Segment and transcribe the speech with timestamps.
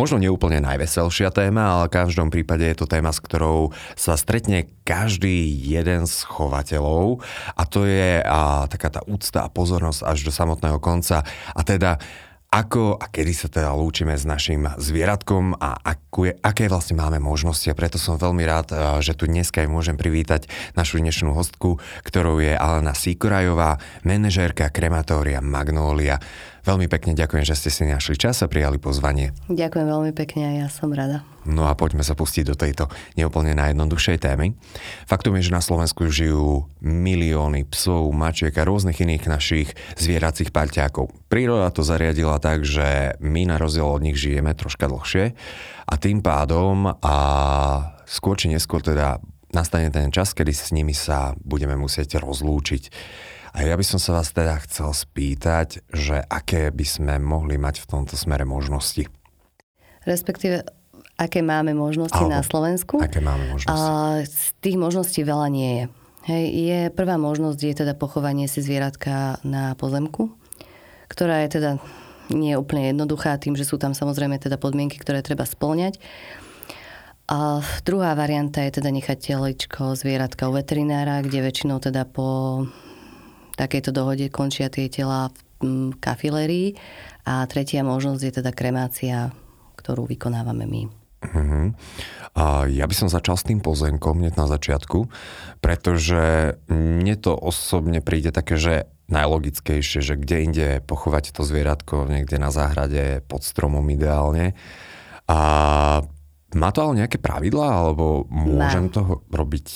[0.00, 4.72] Možno neúplne najveselšia téma, ale v každom prípade je to téma, s ktorou sa stretne
[4.88, 7.20] každý jeden z chovateľov
[7.52, 11.20] a to je a, taká tá úcta a pozornosť až do samotného konca.
[11.52, 12.00] A teda
[12.48, 17.68] ako a kedy sa teda lúčime s našim zvieratkom a akú aké vlastne máme možnosti.
[17.68, 18.72] A preto som veľmi rád,
[19.04, 25.44] že tu dneska aj môžem privítať našu dnešnú hostku, ktorou je Alena Sikorajová, manažérka krematória
[25.44, 26.18] Magnólia.
[26.70, 29.34] Veľmi pekne ďakujem, že ste si našli čas a prijali pozvanie.
[29.50, 31.26] Ďakujem veľmi pekne a ja som rada.
[31.42, 32.86] No a poďme sa pustiť do tejto
[33.18, 34.54] neúplne najjednoduchšej témy.
[35.02, 41.10] Faktom je, že na Slovensku žijú milióny psov, mačiek a rôznych iných našich zvieracích parťákov.
[41.26, 45.34] Príroda to zariadila tak, že my na rozdiel od nich žijeme troška dlhšie
[45.90, 47.16] a tým pádom a
[48.06, 49.18] skôr či neskôr teda
[49.50, 52.82] nastane ten čas, kedy s nimi sa budeme musieť rozlúčiť.
[53.50, 57.82] A ja by som sa vás teda chcel spýtať, že aké by sme mohli mať
[57.82, 59.10] v tomto smere možnosti?
[60.06, 60.62] Respektíve,
[61.18, 63.02] aké máme možnosti Alebo, na Slovensku?
[63.02, 63.74] Aké máme možnosti?
[63.74, 65.84] A, z tých možností veľa nie je.
[66.30, 70.30] Hej, je, prvá možnosť je teda pochovanie si zvieratka na pozemku,
[71.08, 71.70] ktorá je teda
[72.30, 75.98] nie je úplne jednoduchá tým, že sú tam samozrejme teda podmienky, ktoré treba splňať.
[77.30, 82.66] A druhá varianta je teda nechať teličko zvieratka u veterinára, kde väčšinou teda po
[83.60, 85.28] takejto dohode končia tie tela
[85.60, 86.80] v mm, kafilérii.
[87.28, 89.28] A tretia možnosť je teda kremácia,
[89.76, 90.82] ktorú vykonávame my.
[91.20, 91.76] Uh-huh.
[92.32, 95.12] A ja by som začal s tým pozemkom hneď na začiatku,
[95.60, 102.40] pretože mne to osobne príde také, že najlogickejšie, že kde inde pochovať to zvieratko, niekde
[102.40, 104.56] na záhrade, pod stromom ideálne.
[105.28, 105.38] A
[106.56, 108.94] má to ale nejaké pravidlá, alebo môžem Má.
[108.94, 109.66] to robiť,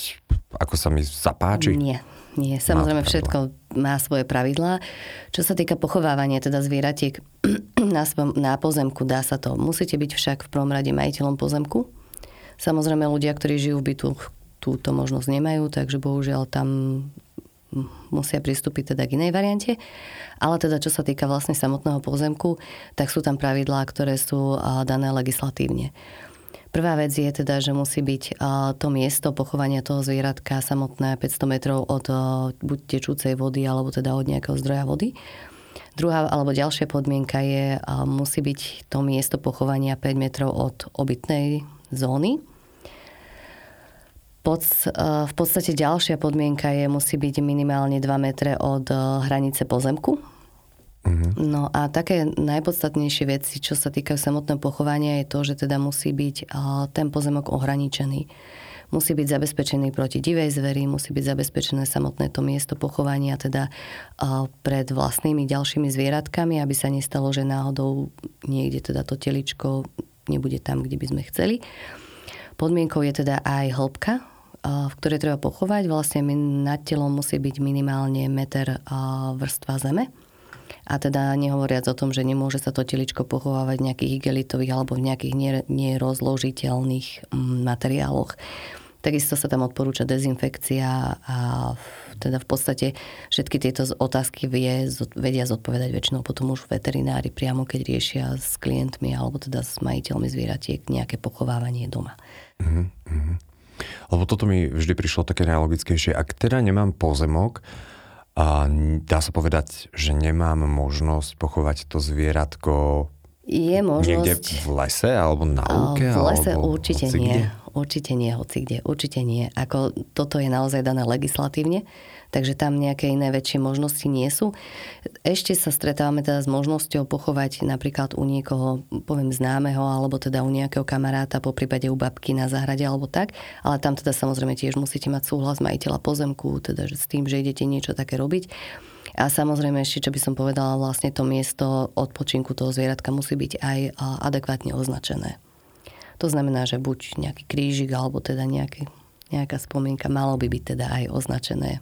[0.59, 1.77] ako sa mi zapáči?
[1.77, 2.01] Nie.
[2.35, 3.37] Nie, samozrejme má všetko
[3.79, 4.83] má svoje pravidlá.
[5.31, 7.23] Čo sa týka pochovávania teda zvieratiek
[7.95, 8.03] na,
[8.35, 9.55] na pozemku, dá sa to.
[9.55, 11.87] Musíte byť však v prvom rade majiteľom pozemku.
[12.59, 14.09] Samozrejme ľudia, ktorí žijú v bytu,
[14.59, 16.67] túto možnosť nemajú, takže bohužiaľ tam
[18.11, 19.71] musia pristúpiť teda k inej variante.
[20.39, 22.59] Ale teda čo sa týka vlastne samotného pozemku,
[22.95, 24.55] tak sú tam pravidlá, ktoré sú
[24.87, 25.91] dané legislatívne.
[26.75, 28.35] Prvá vec je teda, že musí byť
[28.75, 32.03] to miesto pochovania toho zvieratka samotné 500 metrov od
[32.59, 35.15] buď tečúcej vody, alebo teda od nejakého zdroja vody.
[35.95, 41.63] Druhá alebo ďalšia podmienka je, musí byť to miesto pochovania 5 metrov od obytnej
[41.95, 42.43] zóny.
[44.43, 48.91] V podstate ďalšia podmienka je, musí byť minimálne 2 metre od
[49.23, 50.19] hranice pozemku,
[51.05, 51.31] Uh-huh.
[51.37, 56.09] No a také najpodstatnejšie veci, čo sa týkajú samotného pochovania, je to, že teda musí
[56.09, 56.49] byť
[56.97, 58.25] ten pozemok ohraničený.
[58.93, 63.73] Musí byť zabezpečený proti divej zveri, musí byť zabezpečené samotné to miesto pochovania teda
[64.61, 68.13] pred vlastnými ďalšími zvieratkami, aby sa nestalo, že náhodou
[68.45, 69.89] niekde teda to teličko
[70.29, 71.55] nebude tam, kde by sme chceli.
[72.61, 74.13] Podmienkou je teda aj hĺbka,
[74.65, 75.89] v ktorej treba pochovať.
[75.89, 76.21] Vlastne
[76.65, 78.85] nad telom musí byť minimálne meter
[79.37, 80.13] vrstva zeme
[80.85, 84.93] a teda nehovoriac o tom, že nemôže sa to teličko pochovávať v nejakých igelitových alebo
[84.93, 85.33] v nejakých
[85.65, 88.37] nerozložiteľných mm, materiáloch.
[89.01, 90.89] Takisto sa tam odporúča dezinfekcia
[91.21, 91.37] a
[92.17, 92.87] teda v podstate
[93.29, 99.13] všetky tieto otázky vie, vedia zodpovedať väčšinou potom už veterinári priamo, keď riešia s klientmi
[99.13, 102.17] alebo teda s majiteľmi zvieratiek nejaké pochovávanie doma.
[102.61, 103.37] Mm-hmm.
[104.09, 106.15] Lebo toto mi vždy prišlo také najlogickejšie.
[106.15, 107.61] Ak teda nemám pozemok,
[108.35, 108.67] a
[109.07, 113.07] dá sa povedať, že nemám možnosť pochovať to zvieratko
[113.45, 114.09] je možnosť...
[114.09, 116.09] Niekde v lese alebo na lúke?
[116.09, 117.45] V lese alebo určite nie.
[117.77, 118.81] Určite nie, hoci kde.
[118.81, 119.53] Určite nie.
[119.53, 121.85] Ako toto je naozaj dané legislatívne
[122.35, 124.51] takže tam nejaké iné väčšie možnosti nie sú.
[125.23, 130.51] Ešte sa stretávame teda s možnosťou pochovať napríklad u niekoho, poviem známeho, alebo teda u
[130.51, 133.31] nejakého kamaráta, po prípade u babky na záhrade alebo tak,
[133.63, 137.63] ale tam teda samozrejme tiež musíte mať súhlas majiteľa pozemku, teda s tým, že idete
[137.63, 138.51] niečo také robiť.
[139.15, 143.63] A samozrejme ešte, čo by som povedala, vlastne to miesto odpočinku toho zvieratka musí byť
[143.63, 143.79] aj
[144.27, 145.39] adekvátne označené.
[146.19, 148.91] To znamená, že buď nejaký krížik alebo teda nejaký,
[149.31, 151.79] nejaká spomienka malo by byť teda aj označené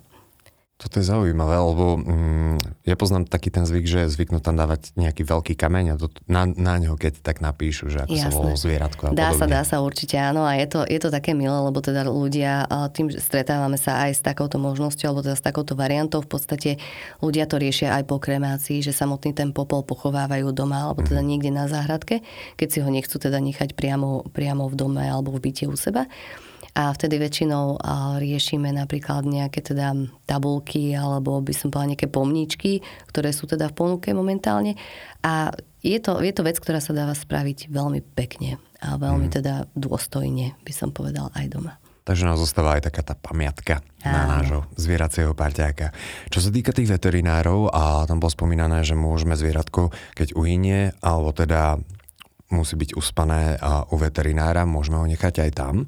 [0.83, 5.23] Toto je zaujímavé, lebo mm, ja poznám taký ten zvyk, že zvyknú tam dávať nejaký
[5.23, 8.27] veľký kameň a to, na, na neho keď tak napíšu, že ako Jasné.
[8.27, 9.39] sa volalo zvieratko a Dá podobne.
[9.39, 12.67] sa, dá sa určite, áno a je to, je to také milé, lebo teda ľudia,
[12.91, 16.69] tým že stretávame sa aj s takouto možnosťou, alebo teda s takouto variantou, v podstate
[17.23, 21.27] ľudia to riešia aj po kremácii, že samotný ten popol pochovávajú doma, alebo teda mm.
[21.31, 22.19] niekde na záhradke,
[22.59, 26.11] keď si ho nechcú teda nechať priamo, priamo v dome alebo v byte u seba
[26.73, 27.77] a vtedy väčšinou
[28.17, 29.93] riešime napríklad nejaké teda
[30.25, 32.81] tabulky alebo by som povedala nejaké pomníčky,
[33.13, 34.73] ktoré sú teda v ponuke momentálne
[35.21, 35.53] a
[35.83, 39.33] je to, je to vec, ktorá sa dáva spraviť veľmi pekne a veľmi mm.
[39.35, 41.75] teda dôstojne, by som povedal, aj doma.
[42.03, 44.11] Takže nám zostáva aj taká tá pamiatka Áno.
[44.11, 45.95] na nášho zvieracieho parťáka.
[46.27, 51.31] Čo sa týka tých veterinárov, a tam bolo spomínané, že môžeme zvieratko, keď uhynie, alebo
[51.31, 51.79] teda
[52.51, 53.55] musí byť uspané
[53.87, 55.87] u veterinára, môžeme ho nechať aj tam.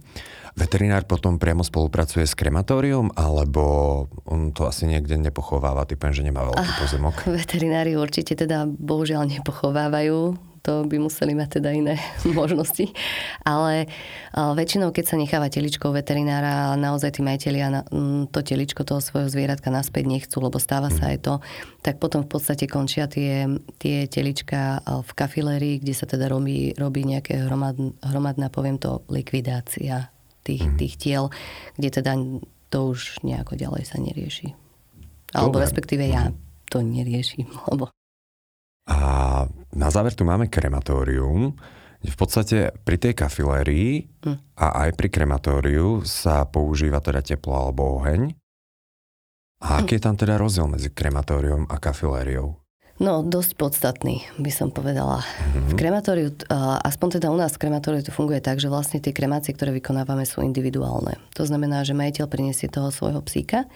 [0.56, 6.48] Veterinár potom priamo spolupracuje s krematórium, alebo on to asi niekde nepochováva, typujem, že nemá
[6.48, 7.16] veľký ah, pozemok.
[7.28, 12.02] Veterinári určite teda bohužiaľ nepochovávajú to by museli mať teda iné
[12.40, 12.90] možnosti.
[13.46, 13.86] Ale
[14.34, 17.86] väčšinou, keď sa necháva teličkou veterinára, naozaj tí majiteľia
[18.34, 21.12] to teličko toho svojho zvieratka naspäť nechcú, lebo stáva sa mhm.
[21.14, 21.34] aj to,
[21.86, 23.46] tak potom v podstate končia tie,
[23.78, 30.15] tie telička v kafilérii, kde sa teda robí, robí nejaké hromad, hromadná, poviem to, likvidácia
[30.46, 30.78] tých, mm.
[30.78, 31.34] tých tiel,
[31.76, 32.14] kde teda
[32.70, 34.54] to už nejako ďalej sa nerieši.
[35.34, 35.66] Alebo Dobre.
[35.68, 36.38] respektíve ja mhm.
[36.70, 37.90] to neriešim, lebo...
[38.86, 38.98] A
[39.74, 41.58] na záver tu máme krematórium,
[42.06, 44.62] v podstate pri tej kafilérii mm.
[44.62, 48.30] a aj pri krematóriu sa používa teda teplo alebo oheň.
[49.66, 52.62] A aký je tam teda rozdiel medzi krematórium a kafilériou?
[52.96, 55.20] No, dosť podstatný, by som povedala.
[55.20, 55.68] Mm-hmm.
[55.68, 56.28] V krematóriu,
[56.80, 60.24] aspoň teda u nás v krematóriu to funguje tak, že vlastne tie kremácie, ktoré vykonávame,
[60.24, 61.20] sú individuálne.
[61.36, 63.68] To znamená, že majiteľ priniesie toho svojho psíka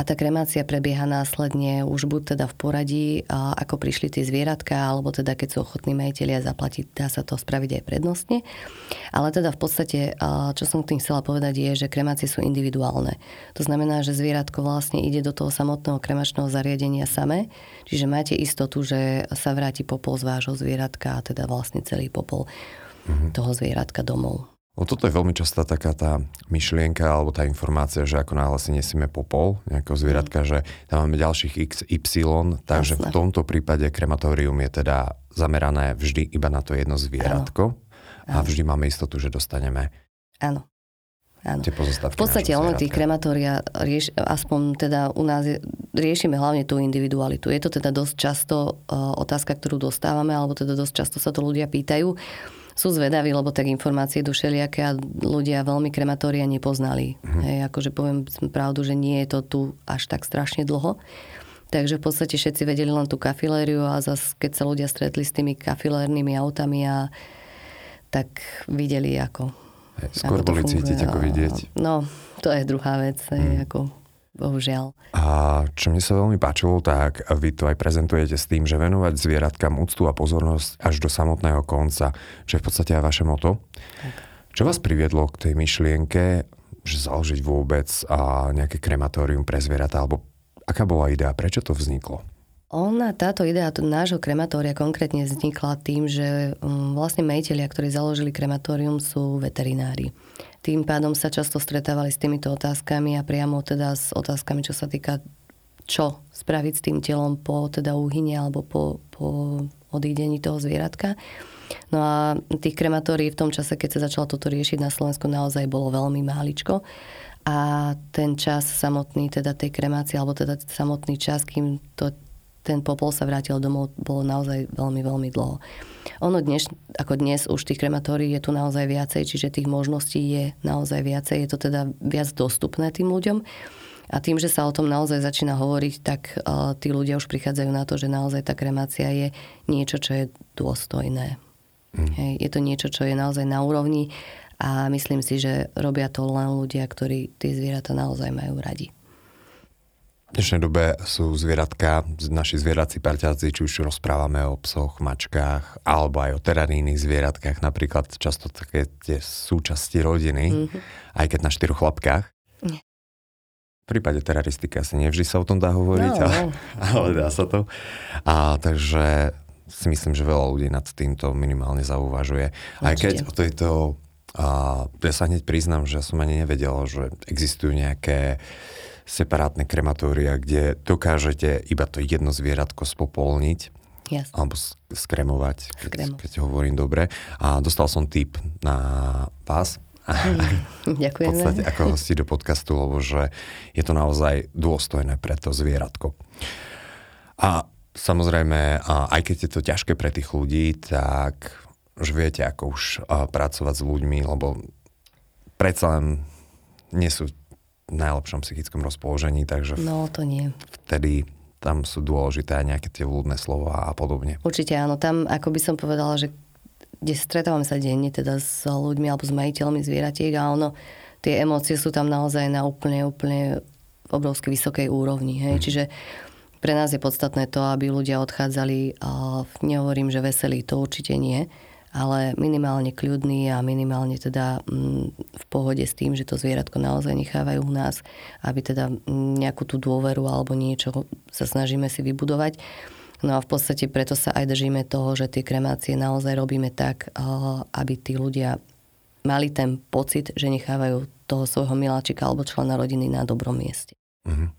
[0.00, 5.12] a tá kremácia prebieha následne už buď teda v poradí, ako prišli tie zvieratka, alebo
[5.12, 8.40] teda keď sú ochotní majiteľia zaplatiť, dá sa to spraviť aj prednostne.
[9.12, 10.16] Ale teda v podstate,
[10.56, 13.20] čo som tým chcela povedať, je, že kremácie sú individuálne.
[13.60, 17.52] To znamená, že zvieratko vlastne ide do toho samotného kremačného zariadenia samé,
[17.84, 22.48] čiže máte istotu, že sa vráti popol z vášho zvieratka a teda vlastne celý popol
[23.04, 23.36] mm-hmm.
[23.36, 24.48] toho zvieratka domov.
[24.80, 28.72] O toto je veľmi častá taká tá myšlienka alebo tá informácia, že ako náhle si
[28.72, 30.46] nesieme popol nejakého zvieratka, mm.
[30.48, 32.24] že tam máme ďalších x, y,
[32.64, 33.04] takže Jasne.
[33.04, 37.76] v tomto prípade krematórium je teda zamerané vždy iba na to jedno zvieratko
[38.24, 38.32] Áno.
[38.32, 39.92] a vždy máme istotu, že dostaneme
[40.40, 40.64] Áno.
[41.40, 41.64] Áno.
[41.64, 45.56] Tie v podstate ono tých krematória, rieš, aspoň teda u nás je,
[45.96, 47.48] riešime hlavne tú individualitu.
[47.48, 51.40] Je to teda dosť často uh, otázka, ktorú dostávame, alebo teda dosť často sa to
[51.40, 52.12] ľudia pýtajú
[52.80, 57.20] sú zvedaví, lebo tak informácie všelijaké a ľudia veľmi krematória nepoznali.
[57.20, 57.42] Mm.
[57.44, 60.96] Hej, akože poviem pravdu, že nie je to tu až tak strašne dlho.
[61.68, 65.36] Takže v podstate všetci vedeli len tú kafilériu a zase keď sa ľudia stretli s
[65.36, 67.12] tými kafilérnymi autami a
[68.08, 69.52] tak videli ako...
[70.16, 71.76] Skôr boli cítiť, ako vidieť.
[71.76, 72.08] No,
[72.40, 73.20] to je druhá vec.
[73.28, 73.36] Mm.
[73.36, 73.99] Hej, ako
[74.40, 74.96] bohužiaľ.
[75.12, 75.24] A
[75.76, 79.76] čo mne sa veľmi páčilo, tak vy to aj prezentujete s tým, že venovať zvieratkám
[79.76, 82.16] úctu a pozornosť až do samotného konca,
[82.48, 83.60] čo je v podstate aj vaše moto.
[84.00, 84.14] Tak.
[84.50, 86.48] Čo vás priviedlo k tej myšlienke,
[86.82, 90.24] že založiť vôbec a nejaké krematórium pre zvieratá, alebo
[90.66, 92.24] aká bola idea, prečo to vzniklo?
[92.70, 99.02] Ona, táto idea nášho krematória konkrétne vznikla tým, že mm, vlastne majiteľia, ktorí založili krematórium,
[99.02, 100.14] sú veterinári.
[100.60, 104.84] Tým pádom sa často stretávali s týmito otázkami a priamo teda s otázkami, čo sa
[104.84, 105.24] týka
[105.90, 109.26] čo spraviť s tým telom po teda úhyne alebo po, po
[109.90, 111.18] odídení toho zvieratka.
[111.90, 115.66] No a tých krematórií v tom čase, keď sa začalo toto riešiť na Slovensku, naozaj
[115.66, 116.86] bolo veľmi máličko.
[117.46, 117.58] A
[118.14, 122.14] ten čas samotný, teda tej kremácie, alebo teda samotný čas, kým to
[122.62, 125.56] ten popol sa vrátil domov, bolo naozaj veľmi, veľmi dlho.
[126.20, 130.44] Ono dnes, ako dnes už tých krematórií je tu naozaj viacej, čiže tých možností je
[130.60, 131.36] naozaj viacej.
[131.44, 133.40] Je to teda viac dostupné tým ľuďom.
[134.10, 137.70] A tým, že sa o tom naozaj začína hovoriť, tak uh, tí ľudia už prichádzajú
[137.70, 139.30] na to, že naozaj tá kremácia je
[139.70, 140.24] niečo, čo je
[140.58, 141.38] dôstojné.
[141.94, 142.10] Mm.
[142.18, 144.10] Hej, je to niečo, čo je naozaj na úrovni
[144.60, 148.92] a myslím si, že robia to len ľudia, ktorí tie zvieratá naozaj majú radi.
[150.30, 156.22] V dnešnej dobe sú zvieratka, naši zvierací parťáci, či už rozprávame o psoch, mačkách, alebo
[156.22, 160.80] aj o terarijných zvieratkách, napríklad často také tie súčasti rodiny, mm-hmm.
[161.18, 162.30] aj keď na štyroch chlapkách.
[162.62, 162.78] Nie.
[162.78, 166.50] V prípade teraristiky asi nevždy sa o tom dá hovoriť, no, ale, no.
[166.78, 167.66] ale dá sa to.
[168.22, 169.34] A takže
[169.66, 172.54] si myslím, že veľa ľudí nad týmto minimálne zauvažuje.
[172.54, 172.86] Určite.
[172.86, 173.68] Aj keď o tejto...
[174.38, 174.46] A
[174.86, 178.38] ja sa hneď priznám, že som ani nevedel, že existujú nejaké
[179.10, 183.74] separátne krematória, kde dokážete iba to jedno zvieratko spopolniť
[184.06, 184.34] Jasne.
[184.38, 184.54] alebo
[184.94, 185.58] skremovať,
[185.90, 187.10] keď, keď hovorím dobre.
[187.42, 189.82] A dostal som tip na vás,
[190.86, 191.28] v Ďakujeme.
[191.30, 193.30] podstate ako hosti do podcastu, lebo že
[193.74, 196.14] je to naozaj dôstojné pre to zvieratko.
[197.40, 201.54] A samozrejme, aj keď je to ťažké pre tých ľudí, tak
[201.98, 204.60] už viete, ako už pracovať s ľuďmi, lebo
[205.60, 206.24] predsa len
[206.90, 207.39] nie sú v
[207.90, 210.54] najlepšom psychickom rozpoložení, takže No, to nie.
[210.86, 211.26] vtedy
[211.60, 214.40] tam sú dôležité aj nejaké tie ľudné slova a podobne.
[214.40, 214.96] Určite áno.
[214.96, 216.32] Tam, ako by som povedala, že
[217.00, 220.72] kde stretávame sa denne teda s ľuďmi alebo s majiteľmi zvieratiek a ono,
[221.20, 223.60] tie emócie sú tam naozaj na úplne, úplne
[224.08, 225.36] obrovsky vysokej úrovni.
[225.40, 225.54] Hej?
[225.56, 225.62] Mm.
[225.64, 225.82] Čiže
[226.60, 231.48] pre nás je podstatné to, aby ľudia odchádzali, a nehovorím, že veselí, to určite nie,
[231.90, 237.10] ale minimálne kľudní a minimálne teda mm, v pohode s tým, že to zvieratko naozaj
[237.18, 238.06] nechávajú u nás,
[238.46, 242.62] aby teda mm, nejakú tú dôveru alebo niečo sa snažíme si vybudovať.
[243.20, 247.12] No a v podstate preto sa aj držíme toho, že tie kremácie naozaj robíme tak,
[247.76, 248.56] aby tí ľudia
[249.28, 253.92] mali ten pocit, že nechávajú toho svojho miláčika alebo člena rodiny na dobrom mieste.
[254.24, 254.56] Mhm.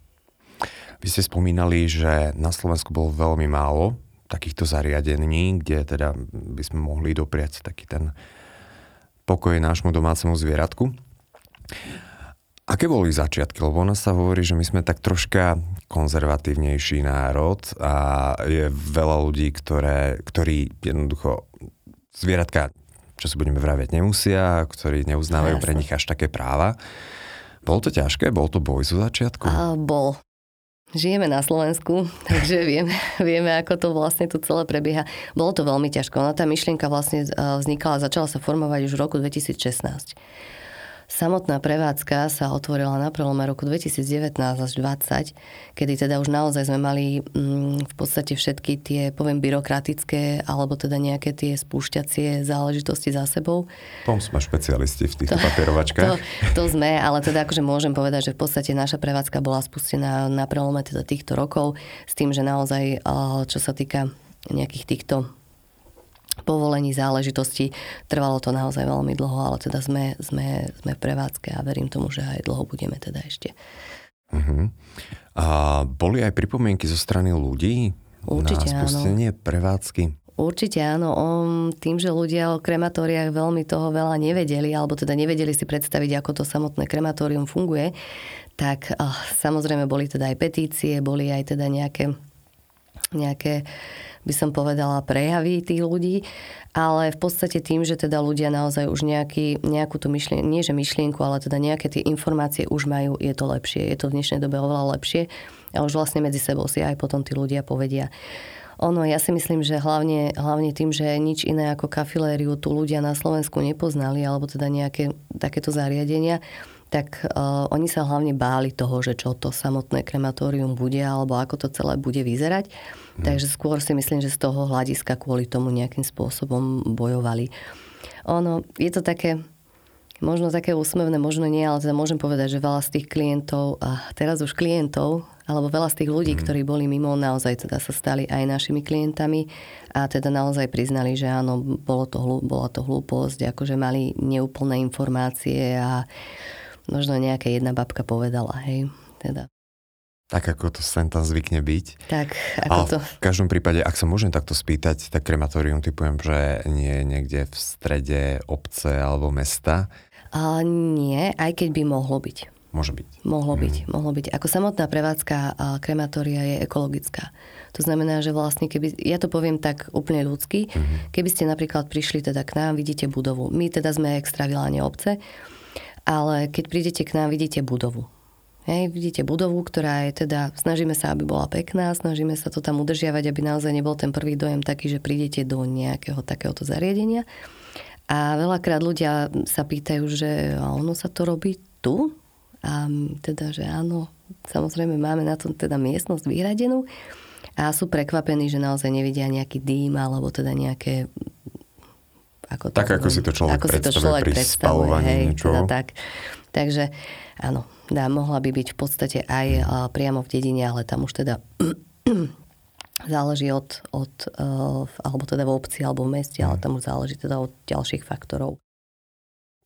[1.02, 3.98] Vy ste spomínali, že na Slovensku bolo veľmi málo
[4.32, 8.16] takýchto zariadení, kde teda by sme mohli dopriať taký ten
[9.28, 10.96] pokoj nášmu domácemu zvieratku.
[12.72, 13.60] Aké boli začiatky?
[13.60, 15.60] Lebo ona sa hovorí, že my sme tak troška
[15.92, 17.94] konzervatívnejší národ a
[18.48, 21.52] je veľa ľudí, ktoré, ktorí jednoducho
[22.16, 22.72] zvieratka,
[23.20, 25.66] čo si budeme vraviať, nemusia, ktorí neuznávajú Jasne.
[25.68, 26.80] pre nich až také práva.
[27.62, 28.32] Bolo to ťažké?
[28.32, 29.52] Bol to boj zo začiatku?
[29.52, 30.16] A bol.
[30.92, 32.92] Žijeme na Slovensku, takže vieme,
[33.24, 35.08] vieme, ako to vlastne tu celé prebieha.
[35.32, 36.20] Bolo to veľmi ťažko.
[36.20, 40.16] Ona tá myšlienka vlastne eh, vznikala, začala sa formovať už v roku 2016.
[41.12, 46.80] Samotná prevádzka sa otvorila na prelome roku 2019 až 2020, kedy teda už naozaj sme
[46.80, 53.28] mali mm, v podstate všetky tie, poviem, byrokratické alebo teda nejaké tie spúšťacie záležitosti za
[53.28, 53.68] sebou.
[54.08, 56.08] Tom sme špecialisti v týchto papierovačkách.
[56.08, 56.16] To,
[56.56, 60.48] to sme, ale teda akože môžem povedať, že v podstate naša prevádzka bola spustená na
[60.48, 61.76] prelome teda týchto rokov
[62.08, 63.04] s tým, že naozaj,
[63.52, 64.08] čo sa týka
[64.48, 65.28] nejakých týchto
[66.48, 67.76] povolení záležitosti.
[68.08, 72.24] Trvalo to naozaj veľmi dlho, ale teda sme, sme, sme prevádzke a verím tomu, že
[72.24, 73.52] aj dlho budeme teda ešte.
[74.32, 74.72] Uh-huh.
[75.36, 75.46] A
[75.84, 77.92] boli aj pripomienky zo strany ľudí
[78.24, 79.40] Určite na spustenie áno.
[79.44, 80.04] prevádzky?
[80.40, 81.12] Určite áno.
[81.14, 86.18] On, tým, že ľudia o krematóriách veľmi toho veľa nevedeli, alebo teda nevedeli si predstaviť,
[86.18, 87.92] ako to samotné krematórium funguje,
[88.56, 92.16] tak oh, samozrejme boli teda aj petície, boli aj teda nejaké,
[93.12, 93.68] nejaké
[94.24, 96.24] by som povedala, prejavy tých ľudí,
[96.72, 100.72] ale v podstate tým, že teda ľudia naozaj už nejaký, nejakú tú myšlienku, nie že
[100.72, 103.84] myšlienku, ale teda nejaké tie informácie už majú, je to lepšie.
[103.92, 105.28] Je to v dnešnej dobe oveľa lepšie
[105.76, 108.08] a už vlastne medzi sebou si aj potom tí ľudia povedia.
[108.80, 113.04] Ono, ja si myslím, že hlavne, hlavne tým, že nič iné ako kafilériu tu ľudia
[113.04, 116.40] na Slovensku nepoznali, alebo teda nejaké takéto zariadenia,
[116.92, 121.56] tak uh, oni sa hlavne báli toho, že čo to samotné krematórium bude, alebo ako
[121.56, 122.68] to celé bude vyzerať.
[122.68, 123.24] Hmm.
[123.32, 127.48] Takže skôr si myslím, že z toho hľadiska kvôli tomu nejakým spôsobom bojovali.
[128.28, 129.40] Ono, je to také,
[130.20, 134.12] možno také úsmevné, možno nie, ale teda môžem povedať, že veľa z tých klientov, a
[134.12, 136.40] teraz už klientov, alebo veľa z tých ľudí, mm.
[136.44, 139.48] ktorí boli mimo, naozaj teda sa stali aj našimi klientami
[139.96, 145.80] a teda naozaj priznali, že áno, bolo to, bola to hlúposť, akože mali neúplné informácie
[145.80, 146.04] a
[146.92, 148.92] možno nejaká jedna babka povedala, hej,
[149.24, 149.48] teda.
[150.32, 152.08] Tak ako to sem tam zvykne byť.
[152.08, 152.32] Tak,
[152.64, 152.98] ako Ale to...
[153.04, 157.40] v každom prípade, ak sa môžem takto spýtať, tak krematórium typujem, že nie je niekde
[157.52, 159.92] v strede obce alebo mesta.
[160.32, 162.48] A nie, aj keď by mohlo byť.
[162.72, 163.28] Môže byť.
[163.28, 163.88] Mohlo byť, mm.
[163.92, 164.32] mohlo byť.
[164.32, 167.36] Ako samotná prevádzka krematória je ekologická.
[167.76, 171.12] To znamená, že vlastne, keby, ja to poviem tak úplne ľudsky, mm.
[171.12, 173.52] keby ste napríklad prišli teda k nám, vidíte budovu.
[173.52, 175.20] My teda sme extraviláne obce,
[176.06, 178.10] ale keď prídete k nám, vidíte budovu.
[178.70, 182.78] Hej, vidíte budovu, ktorá je teda, snažíme sa, aby bola pekná, snažíme sa to tam
[182.86, 187.26] udržiavať, aby naozaj nebol ten prvý dojem taký, že prídete do nejakého takéhoto zariadenia.
[188.06, 192.14] A veľakrát ľudia sa pýtajú, že ono sa to robí tu?
[192.62, 192.86] A
[193.26, 194.14] teda, že áno,
[194.46, 196.86] samozrejme máme na tom teda miestnosť vyhradenú
[197.58, 201.10] a sú prekvapení, že naozaj nevidia nejaký dým alebo teda nejaké
[202.52, 205.62] ako to, tak, ako si to človek ako si to človek pri predstavuje, hej, teda
[205.72, 205.96] tak.
[206.52, 206.92] Takže
[207.40, 209.88] áno, dá, mohla by byť v podstate aj hmm.
[209.96, 211.40] priamo v dedine, ale tam už teda
[213.16, 217.16] záleží od, od uh, alebo teda v obci alebo v meste, ale tam už záleží
[217.16, 218.60] teda od ďalších faktorov.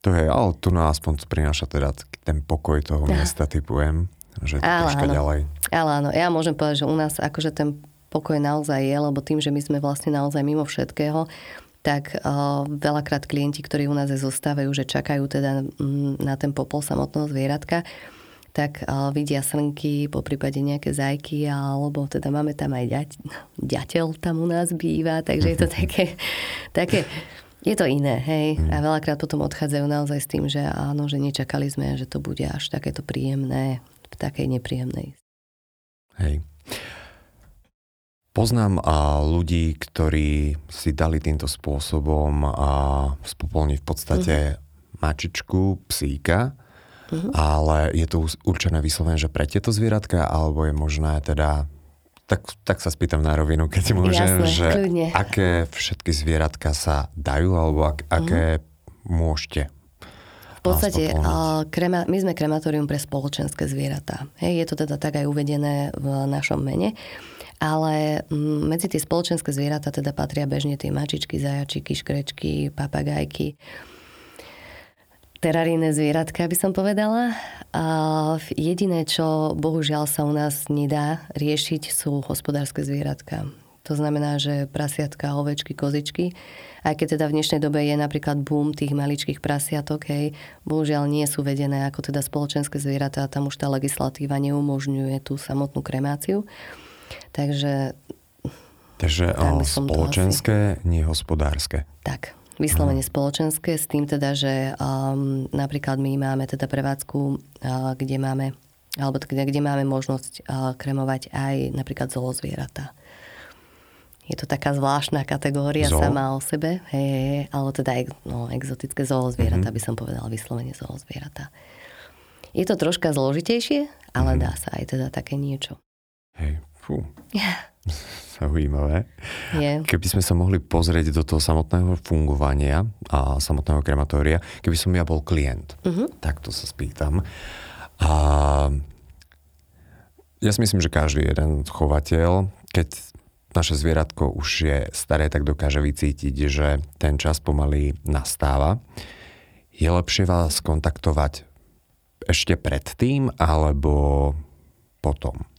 [0.06, 1.90] To je, ale tu nás aspoň prináša teda
[2.22, 3.18] ten pokoj toho Ja.
[3.18, 4.06] miesta, typujem.
[4.44, 5.10] že ale áno.
[5.10, 5.40] ďalej.
[5.74, 7.80] Ale áno, ja môžem povedať, že u nás akože ten
[8.12, 11.26] pokoj naozaj je, lebo tým, že my sme vlastne naozaj mimo všetkého,
[11.86, 16.82] tak uh, veľakrát klienti, ktorí u nás zostávajú, že čakajú teda mm, na ten popol
[16.82, 17.86] samotného zvieratka,
[18.50, 23.08] tak uh, vidia srnky, po prípade nejaké zajky, alebo teda máme tam aj ďať,
[23.62, 26.18] ďateľ tam u nás býva, takže je to také,
[26.74, 27.06] také
[27.62, 28.58] je to iné, hej.
[28.70, 32.42] A veľakrát potom odchádzajú naozaj s tým, že áno, že nečakali sme, že to bude
[32.42, 35.18] až takéto príjemné, v takej nepríjemnej.
[36.18, 36.46] Hej.
[38.36, 42.70] Poznám a ľudí, ktorí si dali týmto spôsobom a
[43.24, 45.00] spopolniť v podstate uh-huh.
[45.00, 46.52] mačičku, psíka,
[47.08, 47.32] uh-huh.
[47.32, 51.64] ale je to určené vyslovene, že pre tieto zvieratka, alebo je možné teda
[52.28, 55.06] tak, tak sa spýtam na rovinu, keď môžem, Jasne, že kľudne.
[55.16, 59.08] aké všetky zvieratka sa dajú, alebo ak, aké uh-huh.
[59.08, 59.72] môžete
[60.60, 61.14] v podstate
[61.70, 64.26] krema, my sme krematórium pre spoločenské zvieratá.
[64.42, 66.98] Hej, je to teda tak aj uvedené v našom mene.
[67.56, 73.56] Ale mm, medzi tie spoločenské zvieratá teda patria bežne tie mačičky, zajačiky, škrečky, papagajky,
[75.40, 77.36] teraríne zvieratka, by som povedala.
[77.70, 77.84] A
[78.56, 83.46] jediné, čo bohužiaľ sa u nás nedá riešiť, sú hospodárske zvieratka.
[83.86, 86.34] To znamená, že prasiatka, ovečky, kozičky,
[86.82, 90.34] aj keď teda v dnešnej dobe je napríklad boom tých maličkých prasiatok, hej,
[90.66, 95.86] bohužiaľ nie sú vedené ako teda spoločenské zvieratá, tam už tá legislatíva neumožňuje tú samotnú
[95.86, 96.42] kremáciu.
[97.36, 97.92] Takže...
[98.96, 100.88] Takže o, spoločenské, asi...
[100.88, 101.84] nie hospodárske.
[102.00, 103.12] Tak, vyslovene hmm.
[103.12, 108.56] spoločenské, s tým teda, že um, napríklad my máme teda prevádzku, uh, kde máme
[108.96, 112.96] alebo kde, kde máme možnosť uh, kremovať aj napríklad zoozvieratá.
[114.26, 116.02] Je to taká zvláštna kategória Zoo?
[116.02, 119.76] sama o sebe, hej, hej, ale teda no, exotické zoozvieratá, mm-hmm.
[119.76, 121.52] by som povedala vyslovene zoozvieratá.
[122.56, 124.42] Je to troška zložitejšie, ale mm-hmm.
[124.42, 125.78] dá sa aj teda také niečo.
[126.40, 127.02] Hej, Fú.
[128.38, 129.10] Zaujímavé.
[129.58, 129.82] Je.
[129.82, 135.02] Keby sme sa mohli pozrieť do toho samotného fungovania a samotného krematória, keby som ja
[135.02, 136.06] bol klient, uh-huh.
[136.22, 137.26] tak to sa spýtam.
[137.98, 138.12] A
[140.38, 142.94] ja si myslím, že každý jeden chovateľ, keď
[143.56, 148.78] naše zvieratko už je staré, tak dokáže vycítiť, že ten čas pomaly nastáva.
[149.74, 151.48] Je lepšie vás kontaktovať
[152.30, 154.36] ešte predtým alebo
[155.00, 155.55] potom?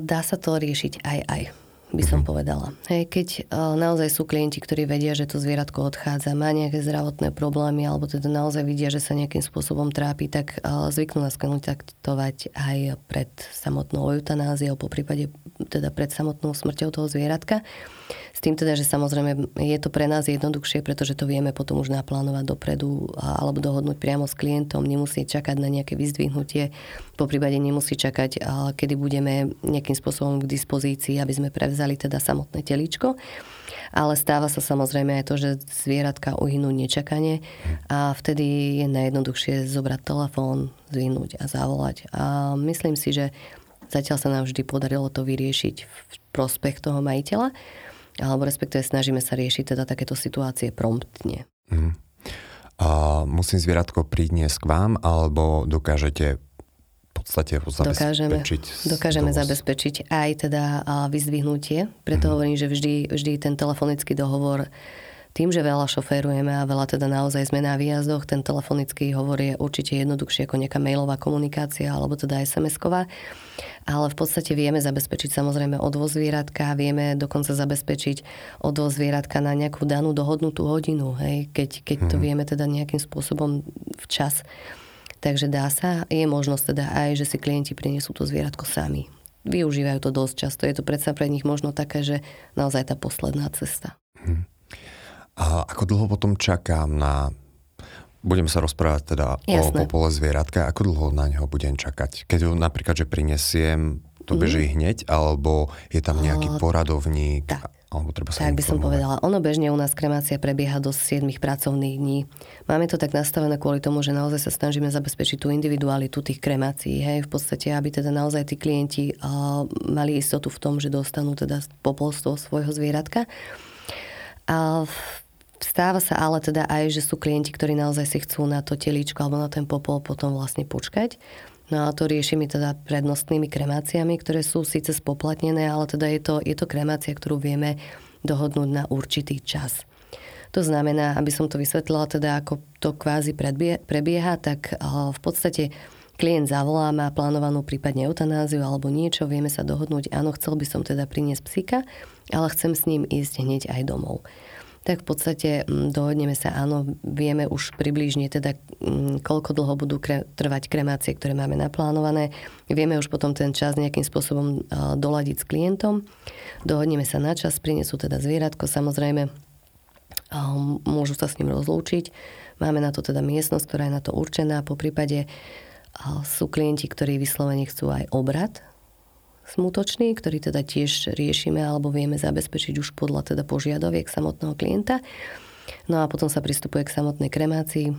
[0.00, 1.42] Dá sa to riešiť aj aj
[1.88, 2.28] by som mm-hmm.
[2.28, 2.66] povedala.
[2.92, 7.32] Hej, keď uh, naozaj sú klienti, ktorí vedia, že to zvieratko odchádza, má nejaké zdravotné
[7.32, 12.52] problémy, alebo teda naozaj vidia, že sa nejakým spôsobom trápi, tak uh, zvyknú nás kontaktovať
[12.52, 15.32] aj pred samotnou eutanáziou, po prípade
[15.72, 17.64] teda pred samotnou smrťou toho zvieratka.
[18.32, 21.90] S tým teda, že samozrejme je to pre nás jednoduchšie, pretože to vieme potom už
[21.90, 24.86] naplánovať dopredu alebo dohodnúť priamo s klientom.
[24.86, 26.70] Nemusí čakať na nejaké vyzdvihnutie,
[27.18, 28.38] po prípade nemusí čakať,
[28.78, 33.14] kedy budeme nejakým spôsobom k dispozícii, aby sme prevzali teda samotné telíčko.
[33.88, 37.40] Ale stáva sa samozrejme aj to, že zvieratka uhynú nečakane
[37.88, 42.04] a vtedy je najjednoduchšie zobrať telefón, zvinúť a zavolať.
[42.12, 43.32] A myslím si, že
[43.88, 47.54] zatiaľ sa nám vždy podarilo to vyriešiť v prospech toho majiteľa
[48.18, 51.46] alebo respektíve snažíme sa riešiť teda takéto situácie promptne.
[51.70, 51.94] Mm.
[52.78, 52.88] A
[53.26, 56.38] musím zvieratko priniesť k vám, alebo dokážete
[57.28, 58.62] podstate ho zabezpečiť?
[58.88, 60.62] Dokážeme, dokážeme zabezpečiť aj teda
[61.12, 62.30] vyzdvihnutie, preto mm.
[62.32, 64.72] hovorím, že vždy, vždy ten telefonický dohovor
[65.36, 69.54] tým, že veľa šoférujeme a veľa teda naozaj sme na výjazdoch, ten telefonický hovor je
[69.60, 73.06] určite jednoduchšie ako nejaká mailová komunikácia alebo teda SMS-ková.
[73.86, 78.24] Ale v podstate vieme zabezpečiť samozrejme odvoz zvieratka, vieme dokonca zabezpečiť
[78.66, 82.22] odvoz zvieratka na nejakú danú dohodnutú hodinu, hej, keď, keď to mhm.
[82.24, 83.62] vieme teda nejakým spôsobom
[84.00, 84.42] včas.
[85.18, 89.10] Takže dá sa, je možnosť teda aj, že si klienti prinesú to zvieratko sami.
[89.42, 90.62] Využívajú to dosť často.
[90.66, 92.16] Je to predsa pre nich možno také, že
[92.54, 93.98] naozaj tá posledná cesta.
[94.18, 94.46] Hmm.
[95.38, 97.30] A ako dlho potom čakám na...
[98.18, 99.62] Budeme sa rozprávať teda Jasné.
[99.62, 100.66] o popole zvieratka.
[100.66, 102.26] Ako dlho na neho budem čakať?
[102.26, 104.40] Keď ho napríklad, že prinesiem, to mm.
[104.44, 107.48] beží hneď, alebo je tam nejaký poradovník?
[107.48, 107.72] Tak.
[107.88, 109.16] Alebo treba sa tak by som povedala.
[109.24, 112.28] Ono bežne u nás kremácia prebieha do 7 pracovných dní.
[112.68, 117.00] Máme to tak nastavené kvôli tomu, že naozaj sa snažíme zabezpečiť tú individualitu tých kremácií.
[117.00, 121.32] Hej, v podstate, aby teda naozaj tí klienti uh, mali istotu v tom, že dostanú
[121.32, 123.24] teda popolstvo svojho zvieratka.
[124.44, 124.84] A
[125.58, 129.26] Stáva sa ale teda aj, že sú klienti, ktorí naozaj si chcú na to telíčko
[129.26, 131.18] alebo na ten popol potom vlastne počkať.
[131.68, 136.34] No a to riešime teda prednostnými kremáciami, ktoré sú síce spoplatnené, ale teda je to,
[136.40, 137.76] je to kremácia, ktorú vieme
[138.24, 139.84] dohodnúť na určitý čas.
[140.56, 143.36] To znamená, aby som to vysvetlila teda, ako to kvázi
[143.84, 145.68] prebieha, tak v podstate
[146.16, 150.80] klient zavolá, má plánovanú prípadne eutanáziu alebo niečo, vieme sa dohodnúť, áno, chcel by som
[150.82, 151.78] teda priniesť psíka,
[152.32, 154.24] ale chcem s ním ísť hneď aj domov
[154.88, 160.00] tak v podstate mm, dohodneme sa, áno, vieme už približne teda, mm, koľko dlho budú
[160.00, 162.32] kre, trvať kremácie, ktoré máme naplánované.
[162.72, 164.64] Vieme už potom ten čas nejakým spôsobom
[164.96, 166.08] doladiť s klientom.
[166.64, 169.28] Dohodneme sa na čas, prinesú teda zvieratko, samozrejme
[170.88, 172.08] môžu sa s ním rozlúčiť.
[172.56, 174.64] Máme na to teda miestnosť, ktorá je na to určená.
[174.64, 175.28] Po prípade
[176.24, 178.64] sú klienti, ktorí vyslovene chcú aj obrad
[179.48, 185.00] smutočný, ktorý teda tiež riešime alebo vieme zabezpečiť už podľa teda požiadaviek samotného klienta.
[185.88, 187.96] No a potom sa pristupuje k samotnej kremácii.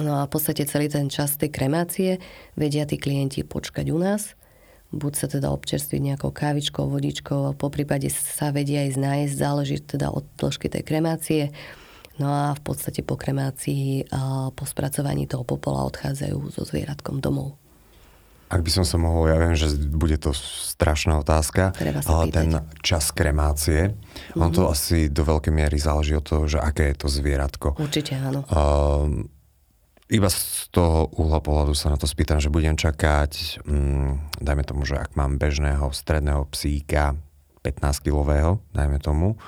[0.00, 2.20] No a v podstate celý ten čas tej kremácie
[2.56, 4.36] vedia tí klienti počkať u nás.
[4.94, 9.76] Buď sa teda občerstviť nejakou kávičkou, vodičkou, a po prípade sa vedia aj nájsť, záleží
[9.82, 11.42] teda od dĺžky tej kremácie.
[12.14, 14.06] No a v podstate po kremácii
[14.54, 17.58] po spracovaní toho popola odchádzajú so zvieratkom domov.
[18.54, 21.74] Ak by som sa mohol, ja viem, že bude to strašná otázka,
[22.06, 24.38] ale ten čas kremácie, mm-hmm.
[24.38, 24.70] on to mhm.
[24.70, 27.74] asi do veľkej miery záleží od toho, že aké je to zvieratko.
[27.74, 28.46] Určite áno.
[28.46, 29.26] Uh,
[30.06, 34.86] iba z toho uhla pohľadu sa na to spýtam, že budem čakať, um, dajme tomu,
[34.86, 37.18] že ak mám bežného stredného psíka,
[37.64, 39.40] 15-kilového, dajme tomu,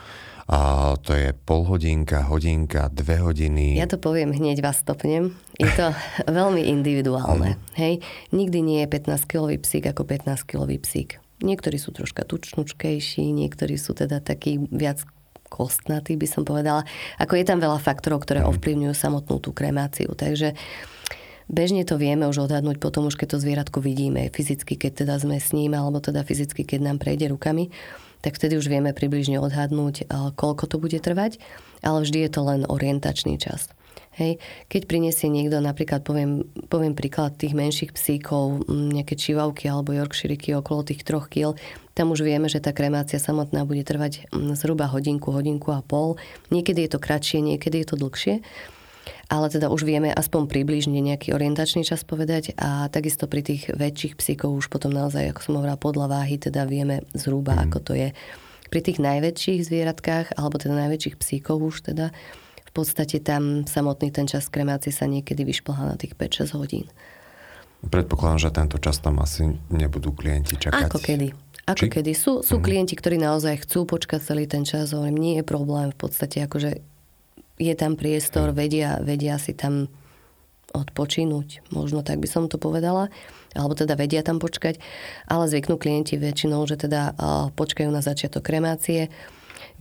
[0.46, 3.74] a to je pol hodinka, hodinka, dve hodiny.
[3.74, 5.34] Ja to poviem hneď, vás stopnem.
[5.58, 5.90] Je to
[6.38, 7.58] veľmi individuálne.
[7.58, 7.74] Uh-huh.
[7.74, 7.98] Hej?
[8.30, 11.18] Nikdy nie je 15-kilový psík ako 15-kilový psík.
[11.42, 15.02] Niektorí sú troška tučnučkejší, niektorí sú teda takí viac
[15.50, 16.86] kostnatí, by som povedala.
[17.18, 18.54] Ako je tam veľa faktorov, ktoré uh-huh.
[18.54, 20.14] ovplyvňujú samotnú tú kremáciu.
[20.14, 20.54] Takže
[21.46, 25.38] Bežne to vieme už odhadnúť potom, už keď to zvieratko vidíme fyzicky, keď teda sme
[25.38, 27.70] s ním, alebo teda fyzicky, keď nám prejde rukami
[28.20, 31.40] tak vtedy už vieme približne odhadnúť, eh, koľko to bude trvať,
[31.84, 33.70] ale vždy je to len orientačný čas.
[34.16, 34.40] Hej.
[34.72, 40.56] Keď prinesie niekto, napríklad poviem, poviem príklad tých menších psíkov, mm, nejaké čivavky alebo yorkshiriky
[40.56, 41.52] okolo tých troch kil,
[41.92, 46.16] tam už vieme, že tá kremácia samotná bude trvať mm, zhruba hodinku, hodinku a pol.
[46.48, 48.40] Niekedy je to kratšie, niekedy je to dlhšie
[49.26, 54.14] ale teda už vieme aspoň približne nejaký orientačný čas povedať a takisto pri tých väčších
[54.14, 57.62] psíkov už potom naozaj, ako som hovorila, podľa váhy teda vieme zhruba, mm.
[57.66, 58.08] ako to je.
[58.66, 62.14] Pri tých najväčších zvieratkách, alebo teda najväčších psíkov už teda,
[62.66, 66.86] v podstate tam samotný ten čas kremácie sa niekedy vyšplhá na tých 5-6 hodín.
[67.86, 70.90] Predpokladám, že tento čas tam asi nebudú klienti čakať.
[70.90, 71.28] Ako kedy.
[71.66, 71.92] Ako Či?
[71.98, 72.12] kedy.
[72.14, 72.62] Sú, sú mm.
[72.62, 76.78] klienti, ktorí naozaj chcú počkať celý ten čas, hovorím, nie je problém v podstate, akože
[77.56, 79.88] je tam priestor, vedia, vedia si tam
[80.76, 83.08] odpočinúť, možno tak by som to povedala,
[83.56, 84.76] alebo teda vedia tam počkať,
[85.24, 87.16] ale zvyknú klienti väčšinou, že teda
[87.56, 89.08] počkajú na začiatok kremácie,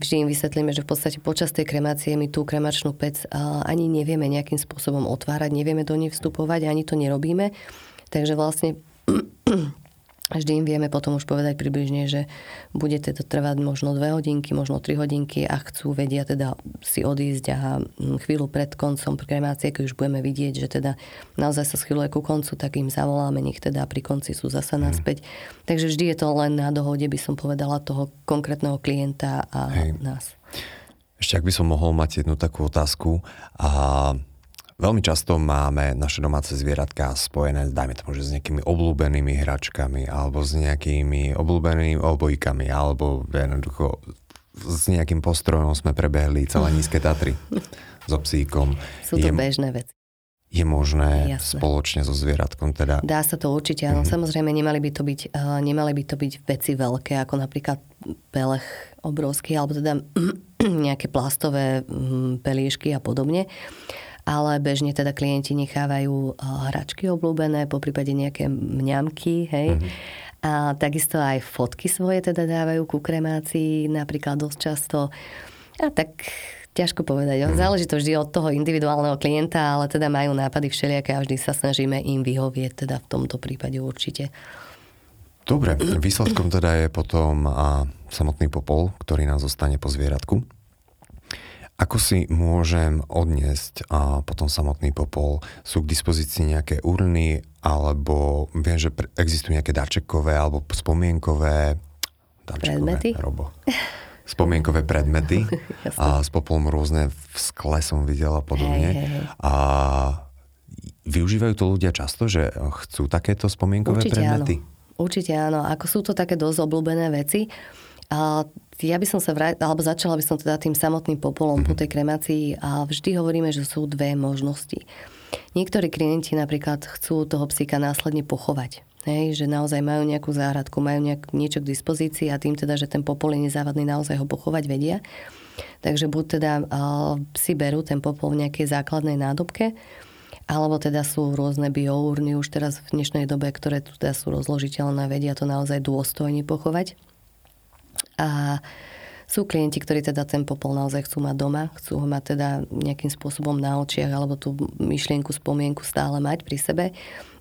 [0.00, 3.28] vždy im vysvetlíme, že v podstate počas tej kremácie my tú kremačnú pec
[3.68, 7.52] ani nevieme nejakým spôsobom otvárať, nevieme do nej vstupovať, ani to nerobíme.
[8.08, 8.80] Takže vlastne
[10.26, 12.26] Vždy im vieme potom už povedať približne, že
[12.74, 17.44] bude teda trvať možno 2 hodinky, možno 3 hodinky a chcú vedia teda si odísť
[17.54, 20.98] a mm, chvíľu pred koncom kremácie, keď už budeme vidieť, že teda
[21.38, 24.82] naozaj sa schyluje ku koncu, tak im zavoláme, nech teda pri konci sú zasa mhm.
[24.90, 25.22] naspäť.
[25.62, 29.94] Takže vždy je to len na dohode, by som povedala, toho konkrétneho klienta a Hej.
[30.02, 30.34] nás.
[31.22, 33.22] Ešte ak by som mohol mať jednu takú otázku.
[33.62, 33.70] A
[34.76, 40.44] Veľmi často máme naše domáce zvieratka spojené, dajme tomu, že s nejakými obľúbenými hračkami, alebo
[40.44, 44.04] s nejakými obľúbenými obojkami, alebo jednoducho
[44.52, 47.32] s nejakým postrojom sme prebehli celé nízke Tatry
[48.04, 48.76] so psíkom.
[49.00, 49.96] Sú to je, bežné veci.
[50.52, 51.56] Je možné Jasné.
[51.56, 53.00] spoločne so zvieratkom teda...
[53.00, 54.04] Dá sa to určite, áno.
[54.04, 54.12] Mm-hmm.
[54.12, 57.80] Samozrejme, nemali by, to byť, uh, nemali by to byť veci veľké, ako napríklad
[58.28, 58.68] pelech
[59.00, 60.04] obrovský, alebo teda
[60.84, 63.48] nejaké plastové um, pelíšky a podobne
[64.26, 66.36] ale bežne teda klienti nechávajú eh,
[66.74, 69.68] hračky obľúbené, po prípade nejaké mňamky, hej.
[69.78, 69.90] Mm-hmm.
[70.46, 74.98] A takisto aj fotky svoje teda dávajú ku kremácii, napríklad dosť často.
[75.80, 76.28] A tak
[76.76, 77.46] ťažko povedať.
[77.46, 77.58] Mm-hmm.
[77.58, 81.56] Záleží to vždy od toho individuálneho klienta, ale teda majú nápady všelijaké a vždy sa
[81.56, 84.28] snažíme im vyhovieť, teda v tomto prípade určite.
[85.46, 90.42] Dobre, výsledkom teda je potom a samotný popol, ktorý nám zostane po zvieratku.
[91.76, 95.44] Ako si môžem odniesť a potom samotný popol?
[95.60, 98.88] Sú k dispozícii nejaké urny, alebo viem, že
[99.20, 101.76] existujú nejaké darčekové alebo spomienkové
[102.48, 103.08] darčekové, predmety?
[103.20, 103.52] Robo.
[104.24, 105.44] Spomienkové predmety
[106.00, 108.90] a s popolom rôzne v skle som videla podobne.
[108.96, 109.22] Hej, hej.
[109.44, 109.52] A
[111.04, 114.54] využívajú to ľudia často, že chcú takéto spomienkové Určite predmety?
[114.64, 114.74] Áno.
[114.96, 115.60] Určite áno.
[115.60, 117.52] Ako sú to také dosť obľúbené veci.
[118.10, 118.46] A
[118.84, 121.68] ja by som sa vrát, alebo začala by som teda tým samotným popolom mm-hmm.
[121.68, 121.80] po mhm.
[121.80, 124.84] tej kremácii a vždy hovoríme, že sú dve možnosti.
[125.56, 128.84] Niektorí klienti napríklad chcú toho psíka následne pochovať.
[129.06, 132.90] Hej, že naozaj majú nejakú záhradku, majú nejak, niečo k dispozícii a tým teda, že
[132.90, 134.98] ten popol je nezávadný, naozaj ho pochovať vedia.
[135.78, 139.78] Takže buď teda uh, si berú ten popol v nejakej základnej nádobke,
[140.50, 145.06] alebo teda sú rôzne bioúrny už teraz v dnešnej dobe, ktoré tu teda sú rozložiteľné,
[145.06, 146.98] vedia to naozaj dôstojne pochovať.
[148.16, 148.60] A
[149.26, 153.10] sú klienti, ktorí teda ten popol naozaj chcú mať doma, chcú ho mať teda nejakým
[153.10, 156.84] spôsobom na očiach alebo tú myšlienku, spomienku stále mať pri sebe.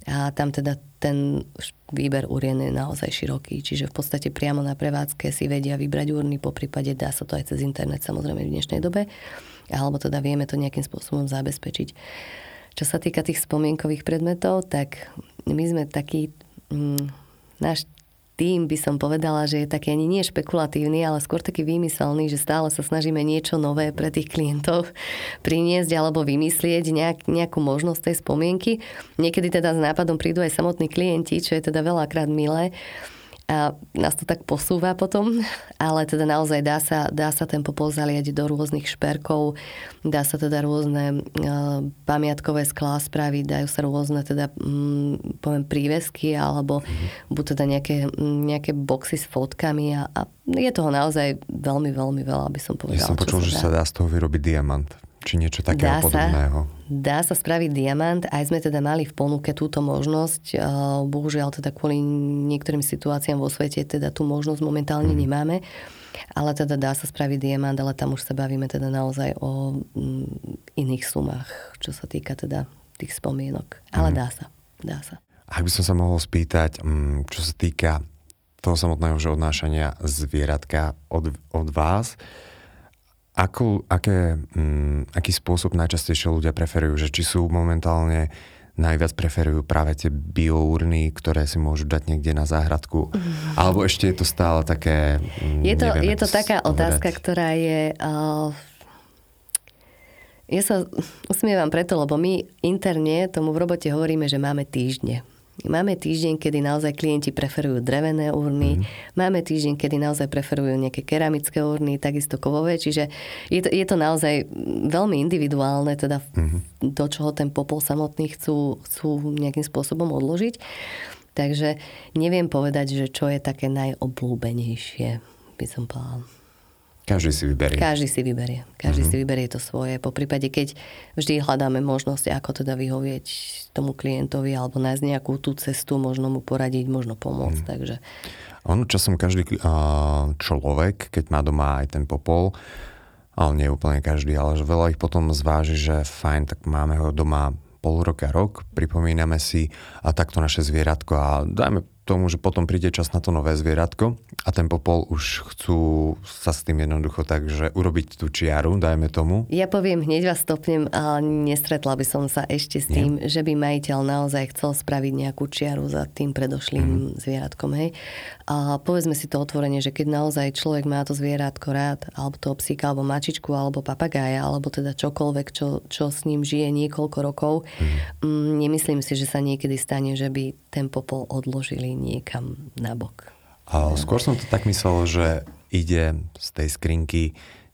[0.05, 1.45] A tam teda ten
[1.93, 3.61] výber urien je naozaj široký.
[3.61, 7.37] Čiže v podstate priamo na prevádzke si vedia vybrať urny, po prípade dá sa to
[7.37, 9.05] aj cez internet samozrejme v dnešnej dobe,
[9.69, 11.93] alebo teda vieme to nejakým spôsobom zabezpečiť.
[12.75, 15.09] Čo sa týka tých spomienkových predmetov, tak
[15.45, 16.33] my sme taký,
[16.73, 17.09] mm,
[17.61, 17.85] náš
[18.35, 22.35] tým by som povedala, že je taký ani nie špekulatívny, ale skôr taký výmyselný, že
[22.35, 24.91] stále sa snažíme niečo nové pre tých klientov
[25.47, 28.71] priniesť alebo vymyslieť nejak, nejakú možnosť tej spomienky.
[29.15, 32.75] Niekedy teda s nápadom prídu aj samotní klienti, čo je teda veľakrát milé
[33.45, 35.45] a nás to tak posúva potom,
[35.77, 39.53] ale teda naozaj dá sa, dá sa ten popol zaliať do rôznych šperkov,
[40.01, 46.33] dá sa teda rôzne uh, pamiatkové sklá spraviť, dajú sa rôzne teda um, poviem prívesky
[46.33, 47.29] alebo mm-hmm.
[47.29, 52.49] buď teda nejaké, nejaké boxy s fotkami a, a je toho naozaj veľmi, veľmi veľa,
[52.49, 52.97] by som povedala.
[52.97, 54.89] Ja som počul, že sa dá z toho vyrobiť diamant
[55.25, 56.59] či niečo takého dá podobného.
[56.69, 60.61] Sa, dá sa spraviť diamant, aj sme teda mali v ponuke túto možnosť.
[61.09, 61.97] Bohužiaľ teda kvôli
[62.53, 65.19] niektorým situáciám vo svete teda tú možnosť momentálne mm.
[65.19, 65.65] nemáme.
[66.37, 70.77] Ale teda dá sa spraviť diamant, ale tam už sa bavíme teda naozaj o mm,
[70.77, 71.49] iných sumách,
[71.81, 72.69] čo sa týka teda
[73.01, 73.81] tých spomienok.
[73.91, 74.15] Ale mm.
[74.15, 74.45] dá sa,
[74.79, 75.19] dá sa.
[75.49, 77.91] Ak by som sa mohol spýtať, mm, čo sa týka
[78.63, 82.17] toho samotného odnášania zvieratka od, od vás,
[83.35, 86.95] Akú, aké, mm, aký spôsob najčastejšie ľudia preferujú?
[86.95, 88.31] Že či sú momentálne
[88.75, 93.11] najviac preferujú práve tie biourny, ktoré si môžu dať niekde na záhradku?
[93.11, 93.59] Mm.
[93.59, 95.19] Alebo ešte je to stále také...
[95.43, 96.71] Mm, je to, neviem, je to taká povedať.
[96.71, 97.91] otázka, ktorá je...
[97.99, 98.51] Uh,
[100.45, 100.87] ja sa
[101.27, 105.25] usmievam preto, lebo my interne tomu v robote hovoríme, že máme týždne.
[105.63, 109.15] Máme týždeň, kedy naozaj klienti preferujú drevené urny, mm.
[109.15, 113.07] máme týždeň, kedy naozaj preferujú nejaké keramické urny, takisto kovové, čiže
[113.47, 114.51] je to, je to naozaj
[114.91, 116.91] veľmi individuálne, teda mm.
[116.91, 120.59] do čoho ten popol samotný chcú, chcú nejakým spôsobom odložiť.
[121.35, 121.79] Takže
[122.19, 125.23] neviem povedať, že čo je také najobľúbenejšie,
[125.55, 126.44] by som povedala.
[127.05, 127.77] Každý si vyberie.
[127.77, 128.65] Každý si vyberie.
[128.81, 129.13] Každý mm-hmm.
[129.13, 130.01] si vyberie to svoje.
[130.01, 130.73] Po prípade, keď
[131.13, 133.25] vždy hľadáme možnosť, ako teda vyhovieť
[133.77, 137.61] tomu klientovi alebo nájsť nejakú tú cestu, možno mu poradiť, možno pomôcť.
[137.61, 137.69] Mm.
[137.69, 137.95] Takže...
[138.65, 139.45] Ono časom každý
[140.41, 142.57] človek, keď má doma aj ten popol,
[143.37, 147.53] ale nie úplne každý, ale veľa ich potom zváži, že fajn, tak máme ho doma
[147.85, 149.69] pol roka, rok, pripomíname si
[150.01, 154.15] a takto naše zvieratko a dajme tomu, že potom príde čas na to nové zvieratko
[154.45, 155.77] a ten popol už chcú
[156.21, 159.49] sa s tým jednoducho tak, že urobiť tú čiaru, dajme tomu.
[159.49, 163.25] Ja poviem, hneď vás stopnem, ale nestretla by som sa ešte s tým, Nie.
[163.25, 167.25] že by majiteľ naozaj chcel spraviť nejakú čiaru za tým predošlým mm.
[167.25, 167.73] zvieratkom.
[167.73, 167.97] Hej.
[168.45, 172.53] A povedzme si to otvorene, že keď naozaj človek má to zvieratko rád, alebo toho
[172.61, 177.65] psíka, alebo mačičku, alebo papagája, alebo teda čokoľvek, čo, čo s ním žije niekoľko rokov,
[178.21, 178.61] mm.
[178.61, 183.31] nemyslím si, že sa niekedy stane, že by ten popol odložili niekam nabok.
[183.65, 185.27] A skôr som to tak myslel, že
[185.73, 187.23] ide z tej skrinky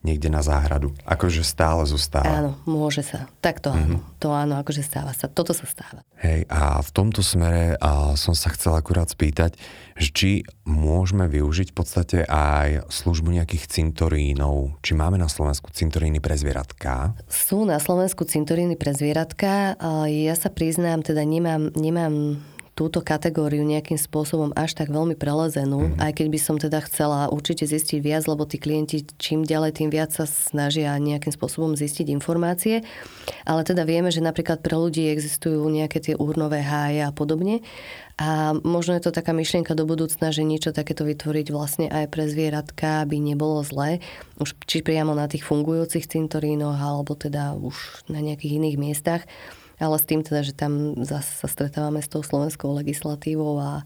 [0.01, 0.97] niekde na záhradu.
[1.05, 2.41] Akože stále zostáva.
[2.41, 3.29] Áno, môže sa.
[3.37, 4.01] Tak to áno.
[4.01, 4.17] Mm-hmm.
[4.17, 5.29] To áno, akože stáva sa.
[5.29, 6.01] Toto sa stáva.
[6.17, 9.61] Hej, a v tomto smere a som sa chcel akurát spýtať,
[9.93, 10.31] že či
[10.65, 14.73] môžeme využiť v podstate aj službu nejakých cintorínov.
[14.81, 17.13] Či máme na Slovensku cintoríny pre zvieratka?
[17.29, 19.77] Sú na Slovensku cintoríny pre zvieratka.
[20.09, 25.99] Ja sa priznám, teda nemám, nemám túto kategóriu nejakým spôsobom až tak veľmi prelezenú, mm.
[25.99, 29.89] aj keď by som teda chcela určite zistiť viac, lebo tí klienti čím ďalej, tým
[29.91, 32.87] viac sa snažia nejakým spôsobom zistiť informácie.
[33.43, 37.59] Ale teda vieme, že napríklad pre ľudí existujú nejaké tie úrnové háje a podobne.
[38.21, 42.29] A možno je to taká myšlienka do budúcna, že niečo takéto vytvoriť vlastne aj pre
[42.29, 43.99] zvieratka by nebolo zlé.
[44.37, 49.23] Už či priamo na tých fungujúcich cintorínoch, alebo teda už na nejakých iných miestach
[49.81, 53.81] ale s tým teda, že tam zase sa stretávame s tou slovenskou legislatívou a,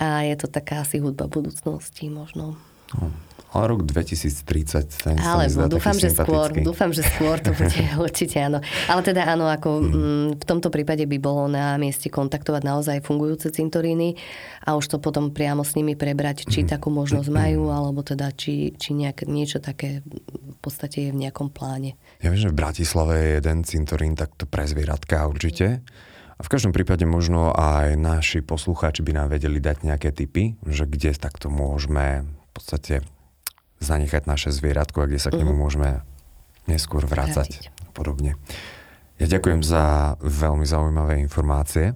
[0.00, 2.56] a je to taká asi hudba budúcnosti možno.
[2.96, 3.12] No,
[3.52, 8.40] ale rok 2030 ten Ale sa dúfam, že skôr, dúfam, že skôr to bude určite
[8.40, 8.64] áno.
[8.88, 10.28] Ale teda áno, ako mm.
[10.40, 14.16] v tomto prípade by bolo na mieste kontaktovať naozaj fungujúce cintoríny
[14.64, 16.68] a už to potom priamo s nimi prebrať, či mm.
[16.72, 20.00] takú možnosť majú, alebo teda či, či nejak, niečo také
[20.62, 21.98] podstate je v nejakom pláne.
[22.22, 25.82] Ja viem, že v Bratislave je jeden cintorín takto pre zvieratka určite.
[26.38, 30.86] A v každom prípade možno aj naši poslucháči by nám vedeli dať nejaké tipy, že
[30.86, 32.94] kde takto môžeme v podstate
[33.82, 35.60] zanechať naše zvieratko a kde sa k nemu mhm.
[35.60, 35.90] môžeme
[36.70, 37.58] neskôr vrácať.
[37.58, 37.92] Vrátiť.
[37.92, 38.38] Podobne.
[39.20, 41.92] Ja ďakujem za veľmi zaujímavé informácie.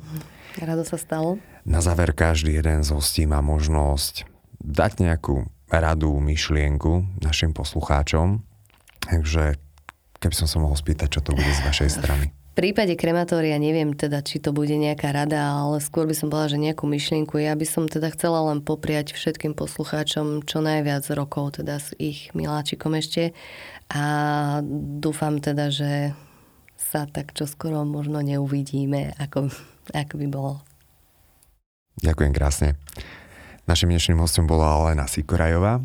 [0.61, 1.41] Rado sa stalo.
[1.67, 4.29] Na záver každý jeden z hostí má možnosť
[4.63, 8.47] dať nejakú radu, myšlienku našim poslucháčom.
[9.07, 9.59] Takže
[10.23, 12.27] keby som sa mohol spýtať, čo to bude z vašej strany.
[12.57, 16.65] Prípade krematória neviem teda, či to bude nejaká rada, ale skôr by som povedala, že
[16.65, 17.37] nejakú myšlienku.
[17.37, 22.33] Ja by som teda chcela len popriať všetkým poslucháčom čo najviac rokov, teda s ich
[22.33, 23.37] miláčikom ešte.
[23.93, 24.05] A
[24.97, 26.17] dúfam teda, že
[26.81, 29.53] sa tak čo skoro možno neuvidíme, ako,
[29.93, 30.65] ako by bolo.
[32.01, 32.81] Ďakujem krásne.
[33.69, 35.85] Našim dnešným hostom bola Alena Sikorajová.